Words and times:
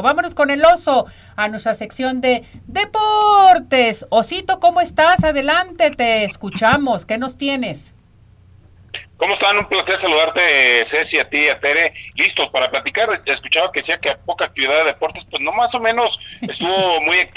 Vámonos 0.00 0.34
con 0.34 0.48
el 0.48 0.64
oso 0.64 1.04
a 1.36 1.48
nuestra 1.48 1.74
sección 1.74 2.22
de 2.22 2.44
deportes. 2.66 4.06
Osito, 4.08 4.58
¿cómo 4.58 4.80
estás? 4.80 5.22
Adelante, 5.22 5.90
te 5.90 6.24
escuchamos. 6.24 7.04
¿Qué 7.04 7.18
nos 7.18 7.36
tienes? 7.36 7.92
¿Cómo 9.18 9.34
están? 9.34 9.58
Un 9.58 9.68
placer 9.68 10.00
saludarte, 10.00 10.86
Ceci, 10.90 11.18
a 11.18 11.28
ti, 11.28 11.46
a 11.46 11.60
Tere. 11.60 11.92
Listos 12.14 12.48
para 12.48 12.70
platicar. 12.70 13.20
Escuchaba 13.26 13.70
que 13.70 13.80
decía 13.80 13.98
que 13.98 14.16
poca 14.24 14.46
actividad 14.46 14.78
de 14.78 14.84
deportes, 14.84 15.26
pues 15.30 15.42
no 15.42 15.52
más 15.52 15.74
o 15.74 15.78
menos 15.78 16.18
estuvo 16.40 16.98
muy 17.02 17.28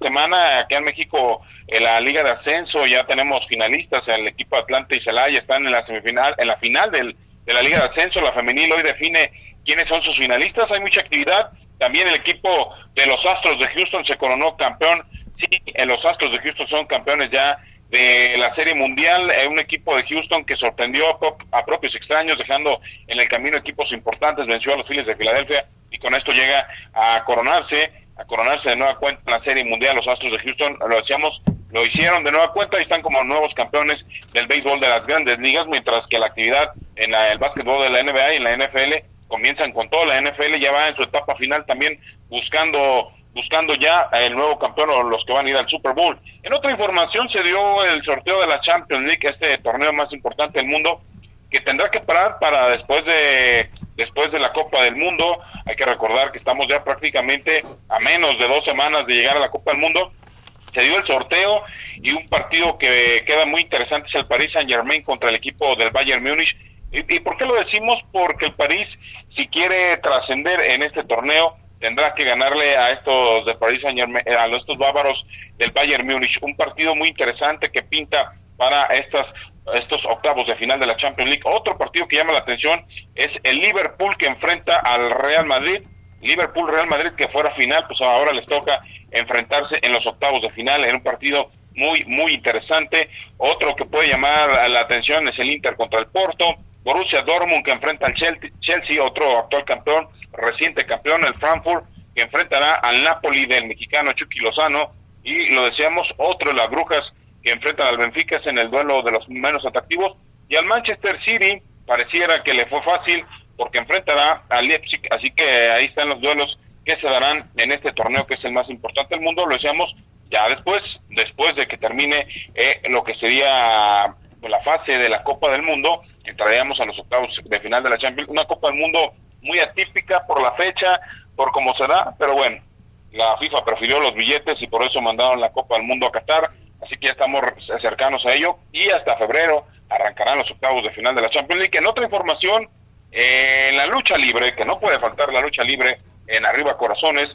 semana 0.00 0.60
aquí 0.60 0.76
en 0.76 0.84
México 0.84 1.42
en 1.66 1.82
la 1.82 2.00
Liga 2.00 2.22
de 2.22 2.30
Ascenso, 2.30 2.86
ya 2.86 3.04
tenemos 3.04 3.44
finalistas, 3.48 4.06
el 4.06 4.28
equipo 4.28 4.56
Atlante 4.56 4.94
y 4.94 5.00
Celaya 5.00 5.40
están 5.40 5.66
en 5.66 5.72
la 5.72 5.84
semifinal, 5.86 6.36
en 6.38 6.46
la 6.46 6.56
final 6.58 6.92
del, 6.92 7.16
de 7.44 7.52
la 7.52 7.62
Liga 7.62 7.78
de 7.78 7.84
Ascenso, 7.86 8.20
la 8.20 8.32
femenil 8.32 8.70
hoy 8.70 8.82
define 8.84 9.32
quiénes 9.66 9.88
son 9.88 10.00
sus 10.02 10.16
finalistas, 10.16 10.70
hay 10.70 10.80
mucha 10.80 11.00
actividad, 11.00 11.50
también 11.78 12.08
el 12.08 12.14
equipo 12.14 12.74
de 12.94 13.06
los 13.06 13.24
Astros 13.26 13.58
de 13.58 13.66
Houston 13.66 14.04
se 14.06 14.16
coronó 14.16 14.56
campeón, 14.56 15.04
sí, 15.38 15.62
los 15.84 16.02
Astros 16.06 16.32
de 16.32 16.38
Houston 16.38 16.68
son 16.68 16.86
campeones 16.86 17.30
ya 17.30 17.58
de 17.90 18.36
la 18.38 18.54
Serie 18.54 18.74
Mundial, 18.74 19.30
eh, 19.30 19.46
un 19.46 19.58
equipo 19.58 19.94
de 19.96 20.04
Houston 20.04 20.44
que 20.44 20.56
sorprendió 20.56 21.04
a, 21.52 21.64
propios 21.64 21.94
extraños, 21.94 22.38
dejando 22.38 22.80
en 23.06 23.20
el 23.20 23.28
camino 23.28 23.56
equipos 23.56 23.92
importantes, 23.92 24.46
venció 24.46 24.72
a 24.72 24.78
los 24.78 24.86
Phillies 24.86 25.06
de 25.06 25.16
Filadelfia 25.16 25.66
y 25.90 25.98
con 25.98 26.14
esto 26.14 26.32
llega 26.32 26.66
a 26.94 27.22
coronarse, 27.24 27.92
a 28.16 28.24
coronarse 28.24 28.70
de 28.70 28.76
nueva 28.76 28.98
cuenta 28.98 29.22
en 29.26 29.38
la 29.38 29.44
Serie 29.44 29.64
Mundial, 29.64 29.96
los 29.96 30.08
Astros 30.08 30.32
de 30.32 30.38
Houston, 30.38 30.78
lo 30.88 30.96
decíamos, 30.96 31.42
lo 31.70 31.84
hicieron 31.84 32.24
de 32.24 32.32
nueva 32.32 32.52
cuenta 32.52 32.78
y 32.78 32.82
están 32.82 33.02
como 33.02 33.22
nuevos 33.22 33.52
campeones 33.54 34.04
del 34.32 34.46
béisbol 34.46 34.80
de 34.80 34.88
las 34.88 35.06
grandes 35.06 35.38
ligas, 35.38 35.66
mientras 35.66 36.06
que 36.08 36.18
la 36.18 36.26
actividad 36.26 36.72
en 36.96 37.14
el 37.14 37.38
básquetbol 37.38 37.82
de 37.82 37.90
la 37.90 38.02
NBA 38.02 38.34
y 38.34 38.36
en 38.36 38.44
la 38.44 38.56
NFL 38.56 39.15
comienzan 39.28 39.72
con 39.72 39.88
todo, 39.90 40.04
la 40.06 40.20
NFL 40.20 40.56
ya 40.60 40.72
va 40.72 40.88
en 40.88 40.96
su 40.96 41.02
etapa 41.02 41.34
final 41.36 41.64
también 41.66 42.00
buscando 42.28 43.12
buscando 43.36 43.74
ya 43.74 44.08
el 44.12 44.34
nuevo 44.34 44.58
campeón 44.58 44.88
o 44.88 45.02
los 45.02 45.22
que 45.26 45.32
van 45.34 45.46
a 45.46 45.50
ir 45.50 45.56
al 45.56 45.68
Super 45.68 45.92
Bowl. 45.92 46.18
En 46.42 46.54
otra 46.54 46.70
información 46.70 47.28
se 47.28 47.42
dio 47.42 47.84
el 47.84 48.02
sorteo 48.02 48.40
de 48.40 48.46
la 48.46 48.62
Champions 48.62 49.04
League, 49.04 49.28
este 49.28 49.58
torneo 49.58 49.92
más 49.92 50.10
importante 50.14 50.58
del 50.58 50.68
mundo, 50.68 51.02
que 51.50 51.60
tendrá 51.60 51.90
que 51.90 52.00
parar 52.00 52.38
para 52.40 52.70
después 52.70 53.04
de 53.04 53.70
después 53.94 54.32
de 54.32 54.40
la 54.40 54.52
Copa 54.54 54.82
del 54.82 54.96
Mundo. 54.96 55.38
Hay 55.66 55.76
que 55.76 55.84
recordar 55.84 56.32
que 56.32 56.38
estamos 56.38 56.66
ya 56.66 56.82
prácticamente 56.82 57.62
a 57.90 58.00
menos 58.00 58.38
de 58.38 58.48
dos 58.48 58.64
semanas 58.64 59.06
de 59.06 59.14
llegar 59.14 59.36
a 59.36 59.40
la 59.40 59.50
Copa 59.50 59.72
del 59.72 59.80
Mundo. 59.80 60.12
Se 60.72 60.82
dio 60.82 60.96
el 60.98 61.06
sorteo 61.06 61.62
y 62.02 62.12
un 62.12 62.26
partido 62.28 62.78
que 62.78 63.22
queda 63.26 63.44
muy 63.44 63.62
interesante 63.62 64.08
es 64.08 64.14
el 64.14 64.26
Paris 64.26 64.50
Saint 64.52 64.70
Germain 64.70 65.02
contra 65.02 65.28
el 65.28 65.36
equipo 65.36 65.76
del 65.76 65.90
Bayern 65.90 66.22
Múnich 66.22 66.56
¿Y, 66.92 67.20
por 67.20 67.36
qué 67.36 67.44
lo 67.44 67.54
decimos? 67.54 68.02
Porque 68.12 68.46
el 68.46 68.54
París, 68.54 68.86
si 69.36 69.48
quiere 69.48 69.96
trascender 69.98 70.60
en 70.60 70.82
este 70.82 71.04
torneo, 71.04 71.56
tendrá 71.80 72.14
que 72.14 72.24
ganarle 72.24 72.76
a 72.76 72.92
estos 72.92 73.44
de 73.44 73.54
París 73.54 73.82
a 73.84 74.46
estos 74.46 74.78
bávaros 74.78 75.26
del 75.58 75.72
Bayern 75.72 76.06
Múnich. 76.06 76.38
Un 76.40 76.56
partido 76.56 76.94
muy 76.94 77.08
interesante 77.08 77.70
que 77.70 77.82
pinta 77.82 78.32
para 78.56 78.84
estas 78.86 79.26
estos 79.74 80.04
octavos 80.04 80.46
de 80.46 80.54
final 80.56 80.78
de 80.78 80.86
la 80.86 80.96
Champions 80.96 81.30
League. 81.30 81.42
Otro 81.44 81.76
partido 81.76 82.06
que 82.06 82.16
llama 82.16 82.32
la 82.32 82.38
atención 82.38 82.84
es 83.14 83.30
el 83.42 83.58
Liverpool 83.58 84.16
que 84.16 84.26
enfrenta 84.26 84.76
al 84.78 85.10
Real 85.10 85.46
Madrid. 85.46 85.82
Liverpool 86.20 86.70
Real 86.70 86.86
Madrid 86.86 87.10
que 87.16 87.28
fuera 87.28 87.54
final, 87.54 87.84
pues 87.86 88.00
ahora 88.00 88.32
les 88.32 88.46
toca 88.46 88.80
enfrentarse 89.10 89.78
en 89.82 89.92
los 89.92 90.06
octavos 90.06 90.42
de 90.42 90.50
final 90.50 90.84
en 90.84 90.96
un 90.96 91.02
partido 91.02 91.50
muy 91.74 92.04
muy 92.04 92.32
interesante. 92.32 93.10
Otro 93.36 93.74
que 93.76 93.84
puede 93.84 94.08
llamar 94.08 94.70
la 94.70 94.80
atención 94.80 95.28
es 95.28 95.38
el 95.38 95.50
Inter 95.50 95.76
contra 95.76 96.00
el 96.00 96.06
Porto. 96.06 96.56
Borussia 96.86 97.22
Dortmund 97.22 97.64
que 97.64 97.72
enfrenta 97.72 98.06
al 98.06 98.14
Chelsea, 98.14 99.02
otro 99.02 99.40
actual 99.40 99.64
campeón, 99.64 100.08
reciente 100.32 100.86
campeón, 100.86 101.24
el 101.24 101.34
Frankfurt, 101.34 101.84
que 102.14 102.22
enfrentará 102.22 102.74
al 102.74 103.02
Napoli 103.02 103.44
del 103.46 103.66
mexicano 103.66 104.12
Chucky 104.12 104.38
Lozano, 104.38 104.92
y 105.24 105.52
lo 105.52 105.64
decíamos, 105.64 106.08
otro 106.16 106.52
de 106.52 106.56
las 106.56 106.70
brujas 106.70 107.02
que 107.42 107.50
enfrentan 107.50 107.88
al 107.88 107.98
Benfica 107.98 108.36
es 108.36 108.46
en 108.46 108.58
el 108.58 108.70
duelo 108.70 109.02
de 109.02 109.10
los 109.10 109.28
menos 109.28 109.66
atractivos, 109.66 110.16
y 110.48 110.54
al 110.54 110.64
Manchester 110.66 111.18
City 111.24 111.60
pareciera 111.86 112.44
que 112.44 112.54
le 112.54 112.66
fue 112.66 112.80
fácil 112.84 113.24
porque 113.56 113.78
enfrentará 113.78 114.44
al 114.48 114.68
Leipzig, 114.68 115.00
así 115.10 115.32
que 115.32 115.42
ahí 115.42 115.86
están 115.86 116.08
los 116.08 116.20
duelos 116.20 116.56
que 116.84 116.96
se 117.00 117.08
darán 117.08 117.50
en 117.56 117.72
este 117.72 117.90
torneo 117.94 118.28
que 118.28 118.34
es 118.34 118.44
el 118.44 118.52
más 118.52 118.70
importante 118.70 119.16
del 119.16 119.24
mundo, 119.24 119.44
lo 119.44 119.56
decíamos 119.56 119.92
ya 120.30 120.48
después, 120.48 120.82
después 121.08 121.56
de 121.56 121.66
que 121.66 121.78
termine 121.78 122.28
eh, 122.54 122.80
lo 122.90 123.02
que 123.02 123.16
sería 123.16 124.14
la 124.48 124.62
fase 124.62 124.98
de 124.98 125.08
la 125.08 125.24
Copa 125.24 125.50
del 125.50 125.62
Mundo, 125.62 126.02
entraríamos 126.26 126.80
a 126.80 126.84
los 126.84 126.98
octavos 126.98 127.40
de 127.44 127.60
final 127.60 127.82
de 127.82 127.90
la 127.90 127.98
Champions, 127.98 128.30
una 128.30 128.44
Copa 128.44 128.68
del 128.68 128.78
Mundo 128.78 129.14
muy 129.42 129.58
atípica 129.60 130.26
por 130.26 130.42
la 130.42 130.52
fecha, 130.52 131.00
por 131.34 131.52
cómo 131.52 131.74
se 131.74 131.86
da, 131.86 132.14
pero 132.18 132.34
bueno, 132.34 132.62
la 133.12 133.36
FIFA 133.38 133.64
prefirió 133.64 134.00
los 134.00 134.14
billetes 134.14 134.60
y 134.60 134.66
por 134.66 134.82
eso 134.82 135.00
mandaron 135.00 135.40
la 135.40 135.50
Copa 135.50 135.76
del 135.76 135.86
Mundo 135.86 136.06
a 136.06 136.12
Qatar, 136.12 136.50
así 136.82 136.96
que 136.96 137.06
ya 137.06 137.12
estamos 137.12 137.42
cercanos 137.80 138.24
a 138.26 138.34
ello 138.34 138.56
y 138.72 138.88
hasta 138.90 139.16
febrero 139.16 139.66
arrancarán 139.88 140.38
los 140.38 140.50
octavos 140.50 140.82
de 140.82 140.90
final 140.90 141.14
de 141.14 141.22
la 141.22 141.30
Champions 141.30 141.60
League. 141.60 141.78
En 141.78 141.86
otra 141.86 142.04
información, 142.04 142.68
en 143.12 143.76
la 143.76 143.86
lucha 143.86 144.16
libre, 144.16 144.54
que 144.54 144.64
no 144.64 144.80
puede 144.80 144.98
faltar 144.98 145.32
la 145.32 145.40
lucha 145.40 145.62
libre 145.62 145.96
en 146.26 146.44
Arriba 146.44 146.76
Corazones, 146.76 147.28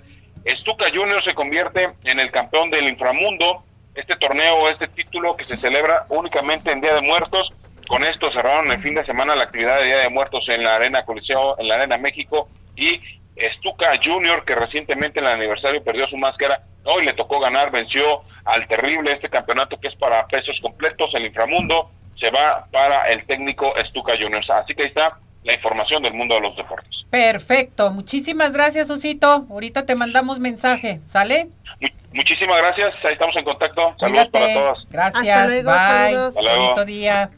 Stuka 0.46 0.85
Junior 0.94 1.23
se 1.23 1.34
convierte 1.34 1.90
en 2.03 2.19
el 2.19 2.31
campeón 2.31 2.69
del 2.72 2.88
inframundo, 2.88 3.63
este 3.96 4.16
torneo, 4.16 4.69
este 4.69 4.88
título 4.88 5.35
que 5.35 5.46
se 5.46 5.58
celebra 5.58 6.06
únicamente 6.09 6.72
en 6.72 6.81
Día 6.81 6.96
de 6.96 7.02
Muertos, 7.02 7.53
con 7.91 8.06
esto 8.06 8.31
cerraron 8.31 8.72
el 8.72 8.81
fin 8.81 8.96
de 8.96 9.06
semana 9.06 9.35
la 9.35 9.44
actividad 9.44 9.79
de 9.79 9.88
Día 9.88 9.97
de 9.97 10.09
Muertos 10.09 10.47
en 10.47 10.63
la 10.63 10.78
Arena 10.78 11.03
Coliseo, 11.03 11.59
en 11.59 11.68
la 11.68 11.75
Arena 11.75 11.97
México 11.97 12.47
y 12.78 13.02
Stuka 13.57 14.00
Junior, 14.02 14.46
que 14.46 14.56
recientemente 14.56 15.19
en 15.19 15.25
el 15.25 15.34
aniversario 15.34 15.84
perdió 15.84 16.07
su 16.07 16.16
máscara, 16.16 16.63
hoy 16.85 17.03
le 17.03 17.12
tocó 17.12 17.41
ganar, 17.41 17.69
venció 17.69 18.22
al 18.46 18.66
terrible 18.69 19.12
este 19.12 19.29
campeonato 19.29 19.78
que 19.78 19.90
es 19.90 19.96
para 19.96 20.25
pesos 20.28 20.57
completos, 20.62 21.13
el 21.16 21.25
inframundo, 21.25 21.91
se 22.18 22.31
va 22.31 22.66
para 22.72 23.09
el 23.09 23.25
técnico 23.25 23.74
Stuka 23.90 24.13
Junior. 24.13 24.41
Así 24.50 24.73
que 24.73 24.84
ahí 24.84 24.88
está 24.88 25.18
la 25.44 25.53
información 25.53 26.02
del 26.02 26.13
mundo 26.13 26.35
de 26.35 26.41
los 26.41 26.56
deportes. 26.56 27.06
Perfecto, 27.09 27.91
muchísimas 27.91 28.53
gracias 28.53 28.90
Osito, 28.90 29.47
ahorita 29.50 29.85
te 29.85 29.96
mandamos 29.96 30.40
mensaje, 30.40 31.02
¿sale? 31.03 31.50
muchísimas 32.13 32.58
gracias, 32.58 32.94
ahí 33.03 33.13
estamos 33.13 33.35
en 33.35 33.44
contacto, 33.44 33.96
saludos 34.00 34.29
para 34.29 34.53
todos. 34.53 34.88
Gracias, 34.90 35.38
Hasta 35.38 35.47
luego, 36.41 36.75
bye, 36.75 36.85
día. 36.85 37.29